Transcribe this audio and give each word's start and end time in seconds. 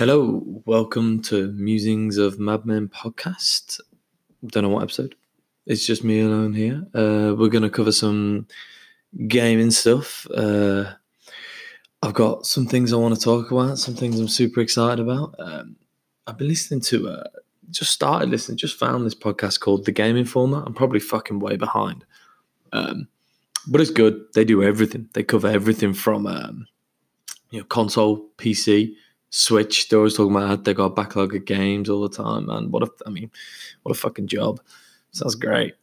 Hello, 0.00 0.42
welcome 0.64 1.20
to 1.24 1.52
Musings 1.52 2.16
of 2.16 2.40
Madmen 2.40 2.88
podcast. 2.88 3.80
Don't 4.46 4.62
know 4.62 4.70
what 4.70 4.84
episode. 4.84 5.14
It's 5.66 5.86
just 5.86 6.04
me 6.04 6.22
alone 6.22 6.54
here. 6.54 6.86
Uh, 6.94 7.34
we're 7.36 7.50
going 7.50 7.64
to 7.64 7.68
cover 7.68 7.92
some 7.92 8.46
gaming 9.28 9.70
stuff. 9.70 10.26
Uh, 10.34 10.92
I've 12.02 12.14
got 12.14 12.46
some 12.46 12.64
things 12.66 12.94
I 12.94 12.96
want 12.96 13.14
to 13.14 13.20
talk 13.20 13.50
about, 13.50 13.76
some 13.76 13.94
things 13.94 14.18
I'm 14.18 14.28
super 14.28 14.62
excited 14.62 15.00
about. 15.00 15.34
Um, 15.38 15.76
I've 16.26 16.38
been 16.38 16.48
listening 16.48 16.80
to, 16.80 17.10
uh, 17.10 17.28
just 17.70 17.92
started 17.92 18.30
listening, 18.30 18.56
just 18.56 18.78
found 18.78 19.04
this 19.04 19.14
podcast 19.14 19.60
called 19.60 19.84
The 19.84 19.92
Game 19.92 20.16
Informer. 20.16 20.62
I'm 20.64 20.72
probably 20.72 21.00
fucking 21.00 21.40
way 21.40 21.58
behind. 21.58 22.06
Um, 22.72 23.06
but 23.66 23.82
it's 23.82 23.90
good. 23.90 24.18
They 24.32 24.46
do 24.46 24.62
everything. 24.62 25.10
They 25.12 25.24
cover 25.24 25.48
everything 25.48 25.92
from 25.92 26.26
um, 26.26 26.68
you 27.50 27.58
know 27.58 27.66
console, 27.66 28.30
PC, 28.38 28.94
Switch. 29.30 29.88
They're 29.88 29.98
always 29.98 30.16
talking 30.16 30.34
about 30.34 30.48
how 30.48 30.56
they 30.56 30.74
got 30.74 30.86
a 30.86 30.90
backlog 30.90 31.34
of 31.34 31.44
games 31.44 31.88
all 31.88 32.02
the 32.06 32.14
time. 32.14 32.46
Man, 32.46 32.70
what 32.70 32.82
a 32.82 32.90
I 33.06 33.10
mean, 33.10 33.30
what 33.82 33.96
a 33.96 33.98
fucking 33.98 34.26
job. 34.26 34.60
Sounds 35.12 35.34
great. 35.34 35.74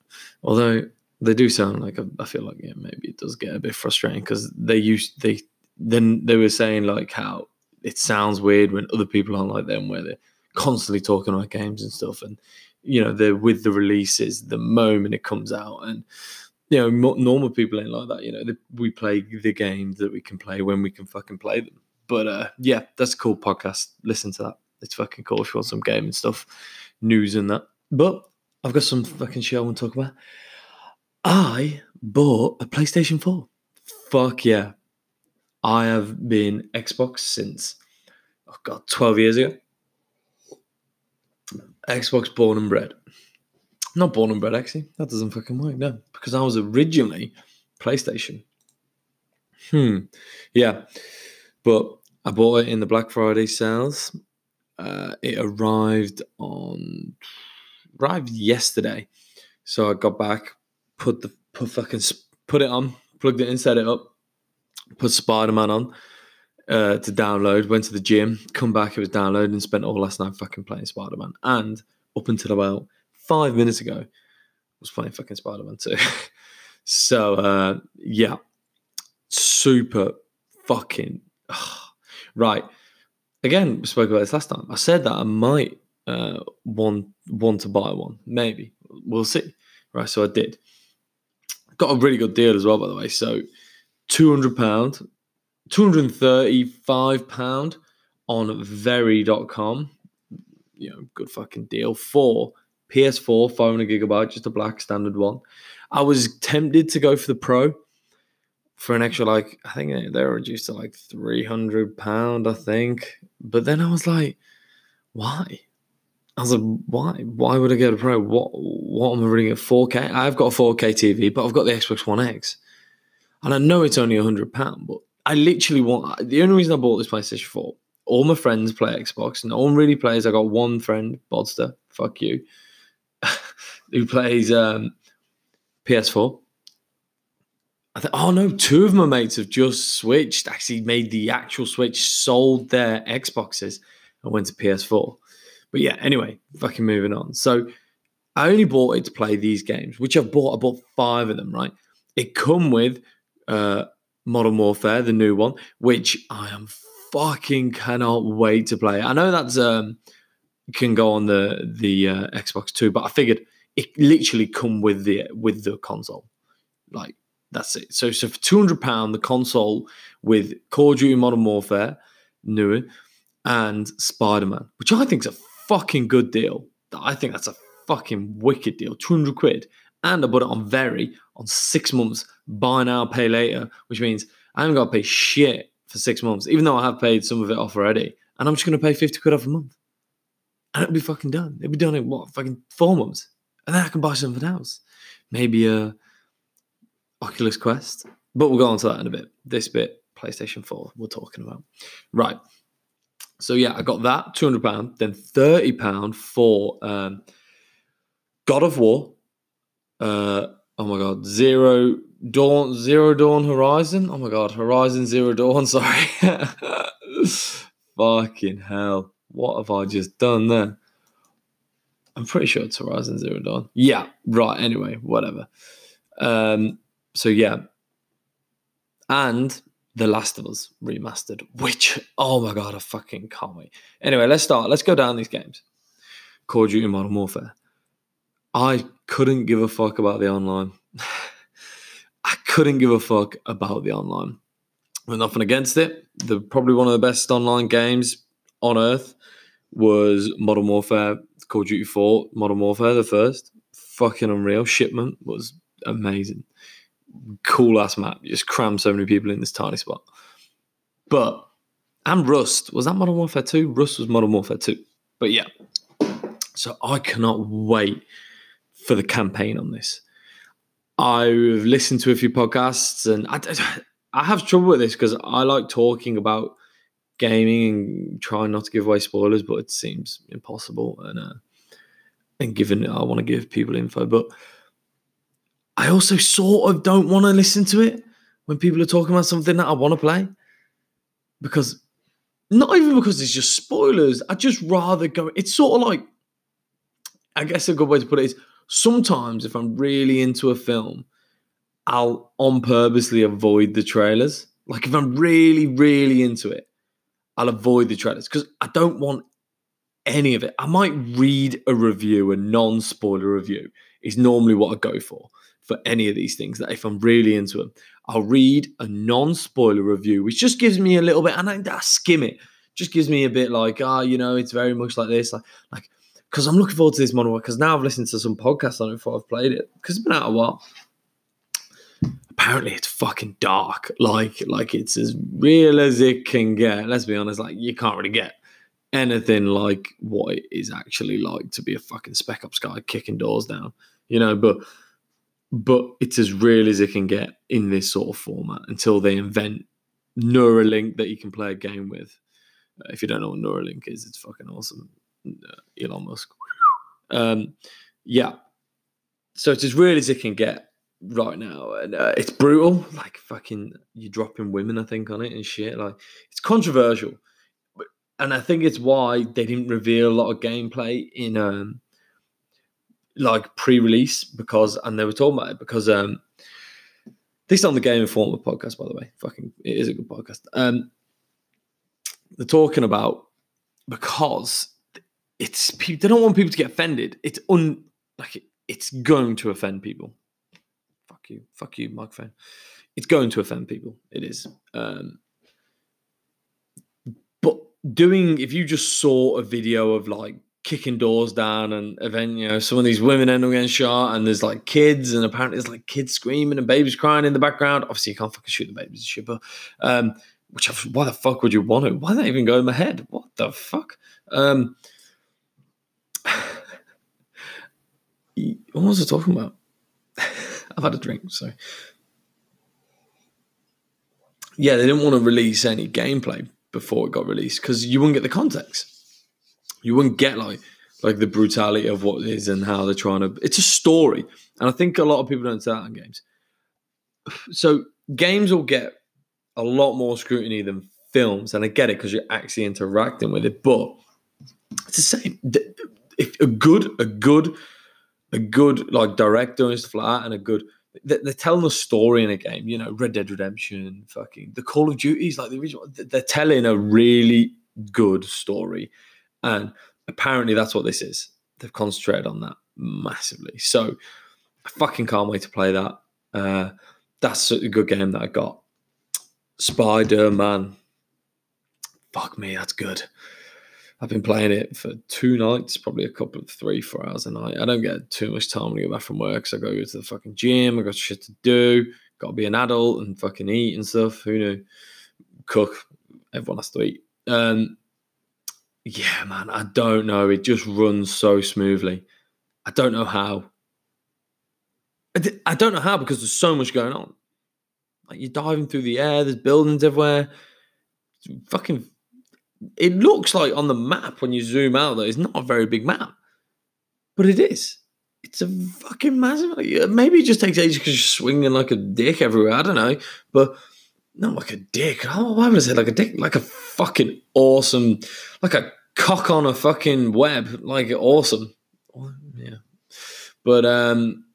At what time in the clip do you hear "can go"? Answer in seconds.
160.75-161.13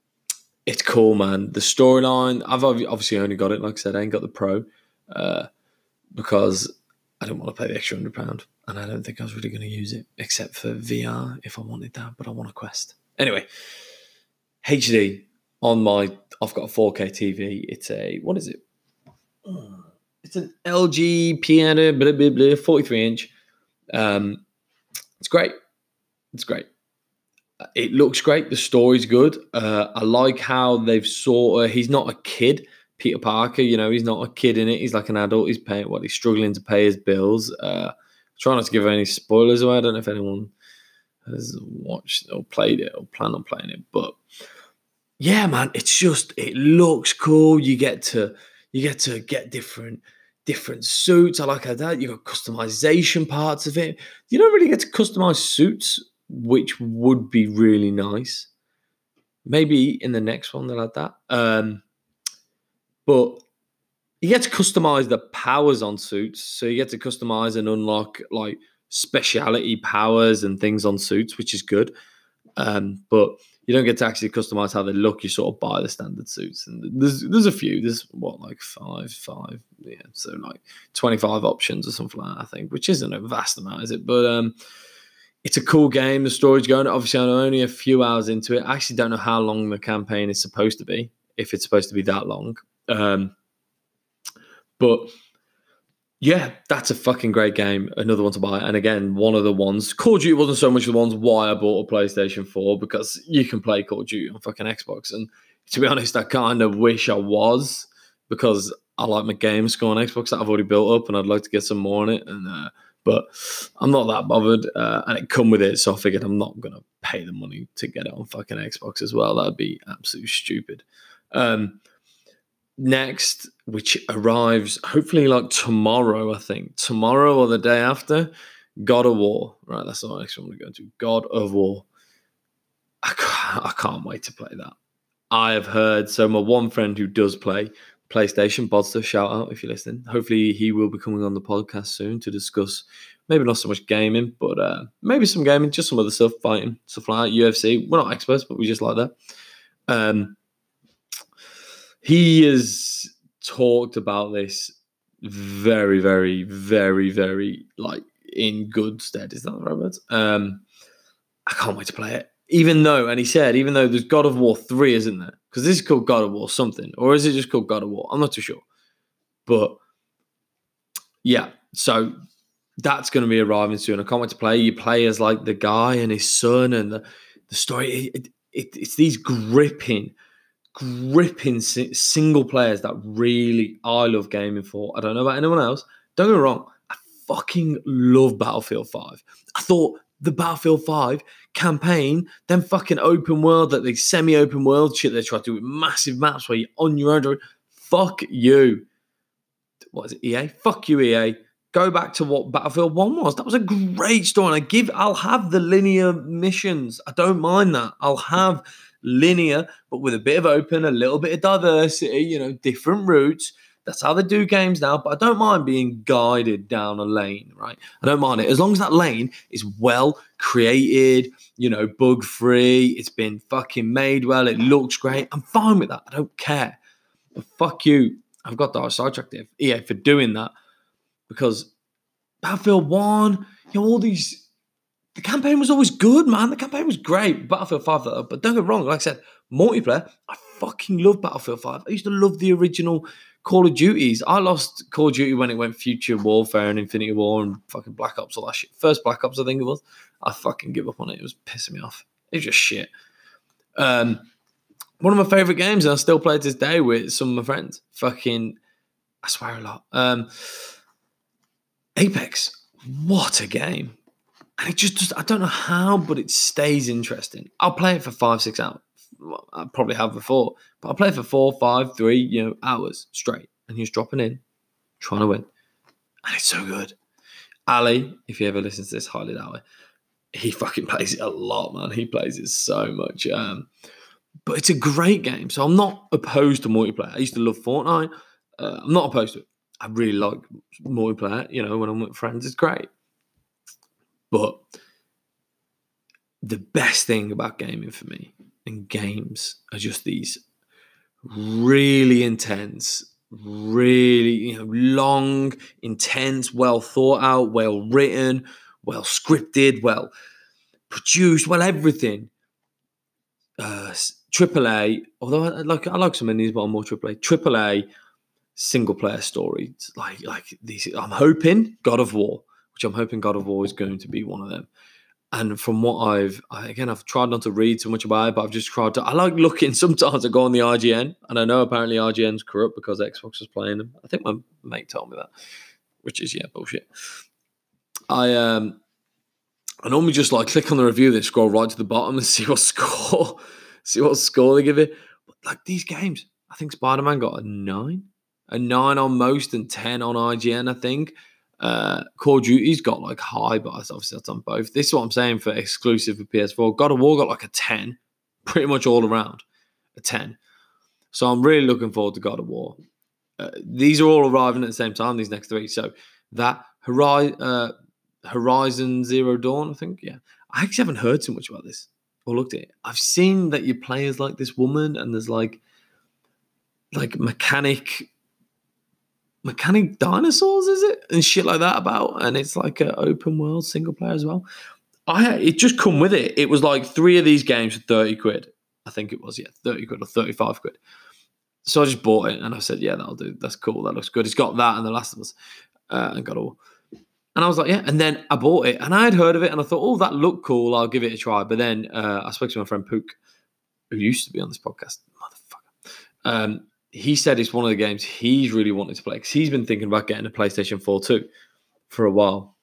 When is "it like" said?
3.52-3.74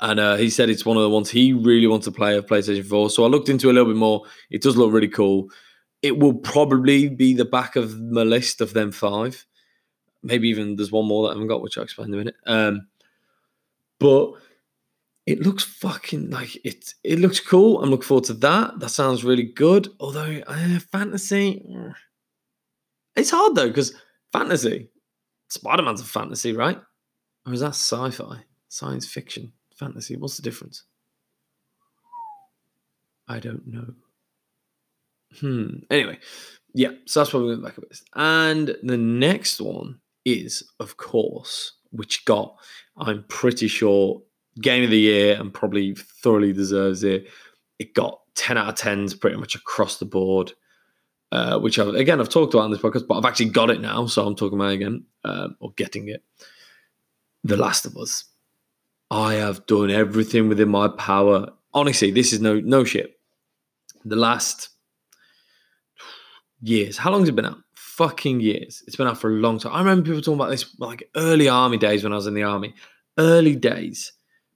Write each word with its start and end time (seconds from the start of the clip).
And 0.00 0.18
uh, 0.18 0.36
he 0.36 0.50
said 0.50 0.68
it's 0.68 0.84
one 0.84 0.96
of 0.96 1.02
the 1.02 1.10
ones 1.10 1.30
he 1.30 1.52
really 1.52 1.86
wants 1.86 2.04
to 2.06 2.12
play 2.12 2.36
of 2.36 2.46
PlayStation 2.46 2.86
4. 2.86 3.10
So 3.10 3.24
I 3.24 3.28
looked 3.28 3.48
into 3.48 3.70
a 3.70 3.72
little 3.72 3.88
bit 3.92 3.96
more. 3.96 4.22
It 4.50 4.62
does 4.62 4.76
look 4.76 4.92
really 4.92 5.08
cool. 5.08 5.48
It 6.02 6.18
will 6.18 6.34
probably 6.34 7.08
be 7.08 7.34
the 7.34 7.44
back 7.44 7.76
of 7.76 7.98
my 8.00 8.22
list 8.22 8.60
of 8.60 8.72
them 8.72 8.92
five. 8.92 9.46
Maybe 10.22 10.48
even 10.48 10.76
there's 10.76 10.92
one 10.92 11.06
more 11.06 11.24
that 11.24 11.30
I 11.30 11.32
haven't 11.34 11.48
got, 11.48 11.62
which 11.62 11.78
I'll 11.78 11.84
explain 11.84 12.08
in 12.08 12.14
a 12.14 12.18
minute. 12.18 12.36
Um, 12.46 12.88
but 13.98 14.32
it 15.26 15.40
looks 15.40 15.64
fucking 15.64 16.30
like 16.30 16.56
it. 16.64 16.94
It 17.02 17.18
looks 17.18 17.40
cool. 17.40 17.82
I'm 17.82 17.90
looking 17.90 18.06
forward 18.06 18.24
to 18.24 18.34
that. 18.34 18.78
That 18.78 18.90
sounds 18.90 19.24
really 19.24 19.44
good. 19.44 19.88
Although 19.98 20.42
uh, 20.46 20.78
fantasy, 20.92 21.64
mm, 21.68 21.94
it's 23.16 23.30
hard 23.30 23.54
though 23.54 23.68
because 23.68 23.94
fantasy, 24.32 24.90
Spider 25.48 25.82
Man's 25.82 26.00
a 26.00 26.04
fantasy, 26.04 26.52
right? 26.52 26.80
Or 27.46 27.52
is 27.52 27.60
that 27.60 27.68
sci 27.68 28.10
fi, 28.10 28.44
science 28.68 29.06
fiction, 29.06 29.52
fantasy? 29.74 30.16
What's 30.16 30.36
the 30.36 30.42
difference? 30.42 30.84
I 33.28 33.38
don't 33.38 33.66
know. 33.66 33.94
Hmm. 35.40 35.78
Anyway, 35.90 36.18
yeah. 36.74 36.90
So 37.06 37.20
that's 37.20 37.30
probably 37.30 37.56
the 37.56 37.62
back 37.62 37.78
of 37.78 37.84
it. 37.84 38.00
And 38.14 38.76
the 38.82 38.96
next 38.96 39.60
one 39.60 40.00
is, 40.24 40.62
of 40.80 40.96
course, 40.96 41.72
which 41.90 42.24
got, 42.24 42.56
I'm 42.96 43.24
pretty 43.28 43.68
sure, 43.68 44.22
game 44.60 44.84
of 44.84 44.90
the 44.90 44.98
year 44.98 45.38
and 45.40 45.52
probably 45.52 45.94
thoroughly 45.94 46.52
deserves 46.52 47.04
it. 47.04 47.28
It 47.78 47.94
got 47.94 48.20
10 48.36 48.56
out 48.56 48.68
of 48.68 48.74
10s 48.74 49.20
pretty 49.20 49.36
much 49.36 49.54
across 49.54 49.98
the 49.98 50.04
board 50.04 50.52
uh, 51.32 51.58
which 51.58 51.78
I've, 51.78 51.88
again 51.88 52.20
I've 52.20 52.28
talked 52.28 52.54
about 52.54 52.64
on 52.64 52.70
this 52.70 52.80
podcast, 52.80 53.06
but 53.06 53.16
I've 53.16 53.24
actually 53.24 53.50
got 53.50 53.70
it 53.70 53.80
now, 53.80 54.06
so 54.06 54.26
I'm 54.26 54.36
talking 54.36 54.58
about 54.58 54.72
again 54.72 55.04
uh, 55.24 55.48
or 55.60 55.72
getting 55.72 56.08
it. 56.08 56.22
The 57.44 57.56
Last 57.56 57.86
of 57.86 57.96
Us. 57.96 58.24
I 59.10 59.34
have 59.34 59.66
done 59.66 59.90
everything 59.90 60.48
within 60.48 60.68
my 60.68 60.88
power. 60.88 61.50
Honestly, 61.72 62.10
this 62.10 62.32
is 62.32 62.40
no 62.40 62.60
no 62.60 62.84
shit. 62.84 63.18
The 64.04 64.16
last 64.16 64.70
years. 66.60 66.96
How 66.98 67.10
long 67.10 67.20
has 67.20 67.28
it 67.28 67.36
been 67.36 67.46
out? 67.46 67.58
Fucking 67.74 68.40
years. 68.40 68.82
It's 68.86 68.96
been 68.96 69.06
out 69.06 69.18
for 69.18 69.30
a 69.30 69.34
long 69.34 69.58
time. 69.58 69.72
I 69.72 69.78
remember 69.78 70.04
people 70.04 70.20
talking 70.20 70.40
about 70.40 70.50
this 70.50 70.74
like 70.78 71.08
early 71.16 71.48
army 71.48 71.78
days 71.78 72.02
when 72.02 72.12
I 72.12 72.16
was 72.16 72.26
in 72.26 72.34
the 72.34 72.42
army. 72.42 72.74
Early 73.18 73.56
days, 73.56 74.12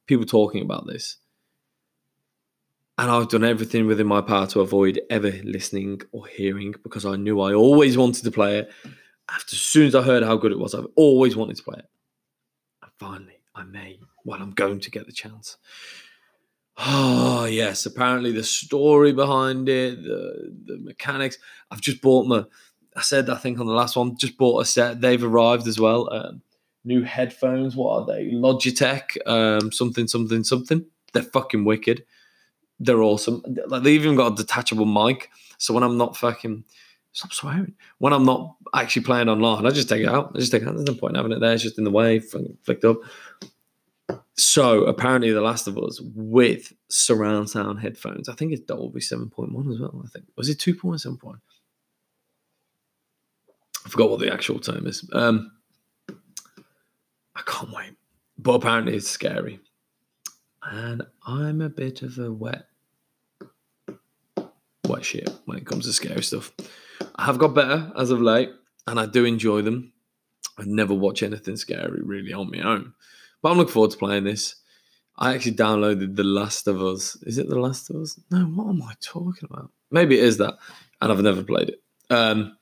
people 0.06 0.26
talking 0.26 0.62
about 0.62 0.86
this. 0.86 1.16
And 3.00 3.10
I've 3.10 3.30
done 3.30 3.44
everything 3.44 3.86
within 3.86 4.06
my 4.06 4.20
power 4.20 4.46
to 4.48 4.60
avoid 4.60 5.00
ever 5.08 5.30
listening 5.42 6.02
or 6.12 6.26
hearing 6.26 6.74
because 6.82 7.06
I 7.06 7.16
knew 7.16 7.40
I 7.40 7.54
always 7.54 7.96
wanted 7.96 8.24
to 8.24 8.30
play 8.30 8.58
it. 8.58 8.70
After 9.26 9.54
as 9.54 9.60
soon 9.60 9.86
as 9.86 9.94
I 9.94 10.02
heard 10.02 10.22
how 10.22 10.36
good 10.36 10.52
it 10.52 10.58
was, 10.58 10.74
I've 10.74 10.86
always 10.96 11.34
wanted 11.34 11.56
to 11.56 11.62
play 11.62 11.78
it. 11.78 11.86
And 12.82 12.92
finally, 12.98 13.40
I 13.54 13.62
may. 13.64 13.98
Well, 14.26 14.42
I'm 14.42 14.50
going 14.50 14.80
to 14.80 14.90
get 14.90 15.06
the 15.06 15.14
chance. 15.14 15.56
Oh 16.76 17.46
yes, 17.46 17.86
apparently 17.86 18.32
the 18.32 18.44
story 18.44 19.14
behind 19.14 19.70
it, 19.70 20.02
the 20.02 20.52
the 20.66 20.76
mechanics. 20.76 21.38
I've 21.70 21.80
just 21.80 22.02
bought 22.02 22.26
my. 22.26 22.44
I 22.94 23.00
said 23.00 23.30
I 23.30 23.36
think 23.36 23.60
on 23.60 23.66
the 23.66 23.72
last 23.72 23.96
one, 23.96 24.18
just 24.18 24.36
bought 24.36 24.60
a 24.60 24.66
set. 24.66 25.00
They've 25.00 25.24
arrived 25.24 25.66
as 25.66 25.80
well. 25.80 26.12
Um, 26.12 26.42
new 26.84 27.02
headphones. 27.02 27.76
What 27.76 28.02
are 28.02 28.06
they? 28.06 28.26
Logitech. 28.26 29.16
Um, 29.26 29.72
something, 29.72 30.06
something, 30.06 30.44
something. 30.44 30.84
They're 31.14 31.22
fucking 31.22 31.64
wicked 31.64 32.04
they're 32.80 33.02
awesome. 33.02 33.42
Like 33.66 33.82
they 33.82 33.92
even 33.92 34.16
got 34.16 34.32
a 34.32 34.36
detachable 34.36 34.86
mic. 34.86 35.30
So 35.58 35.72
when 35.72 35.84
I'm 35.84 35.98
not 35.98 36.16
fucking 36.16 36.64
stop 37.12 37.32
swearing. 37.32 37.74
When 37.98 38.12
I'm 38.12 38.24
not 38.24 38.56
actually 38.74 39.02
playing 39.02 39.28
online, 39.28 39.66
I 39.66 39.70
just 39.70 39.88
take 39.88 40.02
it 40.02 40.08
out. 40.08 40.32
I 40.34 40.38
just 40.38 40.52
take 40.52 40.62
it 40.62 40.68
out. 40.68 40.74
There's 40.74 40.88
no 40.88 40.94
point 40.94 41.12
in 41.12 41.16
having 41.16 41.32
it 41.32 41.40
there. 41.40 41.52
It's 41.52 41.62
just 41.62 41.78
in 41.78 41.84
the 41.84 41.90
way, 41.90 42.18
flicked 42.18 42.84
up. 42.84 42.98
So 44.36 44.84
apparently, 44.84 45.30
The 45.30 45.40
Last 45.40 45.66
of 45.68 45.78
Us 45.78 46.00
with 46.00 46.72
surround 46.88 47.50
sound 47.50 47.80
headphones. 47.80 48.28
I 48.28 48.34
think 48.34 48.52
it's 48.52 48.62
Dolby 48.62 49.00
7.1 49.00 49.72
as 49.72 49.80
well. 49.80 50.02
I 50.04 50.08
think 50.08 50.26
was 50.36 50.48
it 50.48 50.58
2.7. 50.58 51.38
I 53.84 53.88
forgot 53.88 54.10
what 54.10 54.20
the 54.20 54.32
actual 54.32 54.58
term 54.58 54.86
is. 54.86 55.08
Um, 55.12 55.52
I 56.08 57.42
can't 57.46 57.72
wait. 57.72 57.96
But 58.38 58.54
apparently, 58.54 58.96
it's 58.96 59.08
scary. 59.08 59.60
And 60.62 61.02
I'm 61.26 61.60
a 61.60 61.68
bit 61.68 62.02
of 62.02 62.18
a 62.18 62.32
wet 62.32 62.69
wet 64.90 65.04
shit 65.04 65.30
when 65.46 65.56
it 65.56 65.66
comes 65.66 65.86
to 65.86 65.92
scary 65.92 66.22
stuff. 66.22 66.52
I 67.16 67.24
have 67.24 67.38
got 67.38 67.54
better 67.54 67.90
as 67.96 68.10
of 68.10 68.20
late, 68.20 68.50
and 68.86 68.98
I 68.98 69.06
do 69.06 69.24
enjoy 69.24 69.62
them. 69.62 69.92
I 70.58 70.64
never 70.66 70.92
watch 70.92 71.22
anything 71.22 71.56
scary 71.56 72.02
really 72.02 72.32
on 72.32 72.50
my 72.50 72.60
own, 72.60 72.92
but 73.40 73.50
I'm 73.50 73.58
looking 73.58 73.72
forward 73.72 73.92
to 73.92 73.96
playing 73.96 74.24
this. 74.24 74.56
I 75.16 75.34
actually 75.34 75.52
downloaded 75.52 76.16
The 76.16 76.24
Last 76.24 76.66
of 76.66 76.82
Us. 76.82 77.16
Is 77.22 77.38
it 77.38 77.48
The 77.48 77.58
Last 77.58 77.90
of 77.90 77.96
Us? 77.96 78.18
No, 78.30 78.40
what 78.40 78.68
am 78.68 78.82
I 78.82 78.94
talking 79.00 79.48
about? 79.50 79.70
Maybe 79.90 80.18
it 80.18 80.24
is 80.24 80.38
that, 80.38 80.54
and 81.00 81.12
I've 81.12 81.22
never 81.22 81.42
played 81.42 81.70
it. 81.70 81.82
Um, 82.10 82.56